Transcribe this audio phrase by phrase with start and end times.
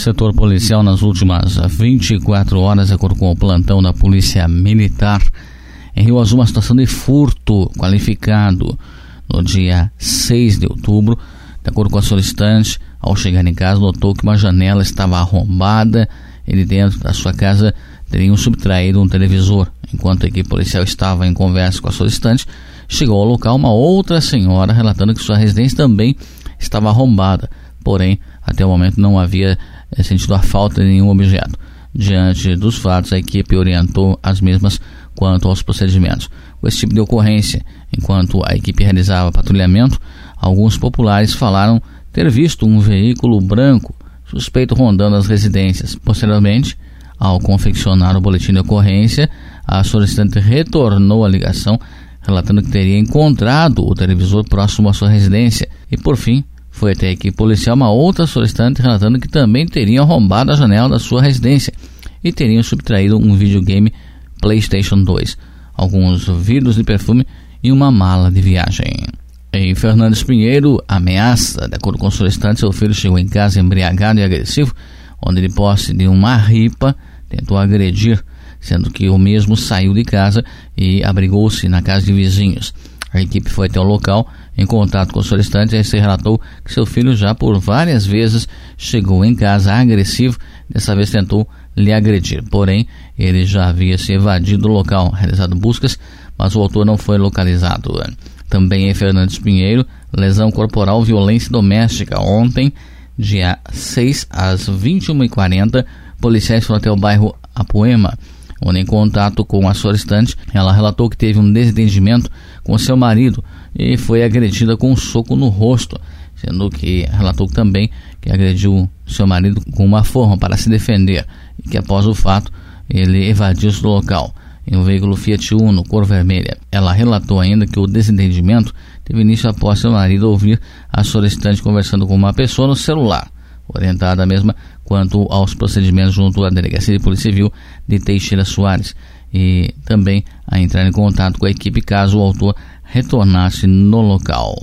[0.00, 5.22] setor policial nas últimas 24 horas, de acordo com o plantão da Polícia Militar,
[5.94, 8.78] em Rio Azul, uma situação de furto qualificado
[9.28, 11.18] no dia 6 de outubro.
[11.62, 16.08] De acordo com a solicitante, ao chegar em casa, notou que uma janela estava arrombada
[16.46, 17.74] e de dentro da sua casa
[18.10, 19.68] teriam subtraído um televisor.
[19.92, 22.46] Enquanto a equipe policial estava em conversa com a solicitante,
[22.88, 26.16] chegou ao local uma outra senhora relatando que sua residência também
[26.58, 27.50] estava arrombada.
[27.82, 29.58] Porém, até o momento não havia
[29.90, 31.58] é, sentido a falta de nenhum objeto.
[31.94, 34.80] Diante dos fatos, a equipe orientou as mesmas
[35.14, 36.28] quanto aos procedimentos.
[36.60, 39.98] Com esse tipo de ocorrência, enquanto a equipe realizava patrulhamento,
[40.36, 43.94] alguns populares falaram ter visto um veículo branco
[44.26, 45.96] suspeito rondando as residências.
[45.96, 46.78] Posteriormente,
[47.18, 49.28] ao confeccionar o boletim de ocorrência,
[49.66, 51.78] a solicitante retornou a ligação,
[52.22, 56.44] relatando que teria encontrado o televisor próximo à sua residência e, por fim,
[56.80, 60.88] foi até a equipe policial uma outra solicitante relatando que também teriam arrombado a janela
[60.88, 61.74] da sua residência
[62.24, 63.92] e teriam subtraído um videogame
[64.40, 65.36] PlayStation 2,
[65.74, 67.26] alguns vidros de perfume
[67.62, 68.96] e uma mala de viagem.
[69.52, 74.18] Em Fernandes Pinheiro, ameaça, de acordo com o solicitante, seu filho chegou em casa embriagado
[74.18, 74.74] e agressivo,
[75.20, 76.96] onde de posse de uma ripa
[77.28, 78.24] tentou agredir,
[78.58, 80.42] sendo que o mesmo saiu de casa
[80.74, 82.72] e abrigou-se na casa de vizinhos.
[83.12, 86.72] A equipe foi até o local, em contato com o solicitante, e se relatou que
[86.72, 92.42] seu filho já por várias vezes chegou em casa agressivo, dessa vez tentou lhe agredir.
[92.48, 92.86] Porém,
[93.18, 95.98] ele já havia se evadido do local, realizado buscas,
[96.38, 98.00] mas o autor não foi localizado.
[98.48, 99.84] Também em Fernandes Pinheiro,
[100.16, 102.20] lesão corporal, violência doméstica.
[102.20, 102.72] Ontem,
[103.18, 105.84] dia 6 às 21h40,
[106.20, 108.16] policiais foram até o bairro Apoema
[108.60, 112.30] onde em contato com a solicitante, ela relatou que teve um desentendimento
[112.62, 113.42] com seu marido
[113.74, 115.98] e foi agredida com um soco no rosto,
[116.34, 121.26] sendo que relatou também que agrediu seu marido com uma forma para se defender
[121.58, 122.52] e que após o fato
[122.88, 124.34] ele evadiu-se do local
[124.66, 126.58] em um veículo Fiat Uno cor vermelha.
[126.70, 128.74] Ela relatou ainda que o desentendimento
[129.04, 130.60] teve início após seu marido ouvir
[130.92, 133.30] a solicitante conversando com uma pessoa no celular
[133.74, 134.54] orientada mesma
[134.84, 137.52] quanto aos procedimentos junto à Delegacia de Polícia Civil
[137.86, 138.94] de Teixeira Soares
[139.32, 144.56] e também a entrar em contato com a equipe caso o autor retornasse no local.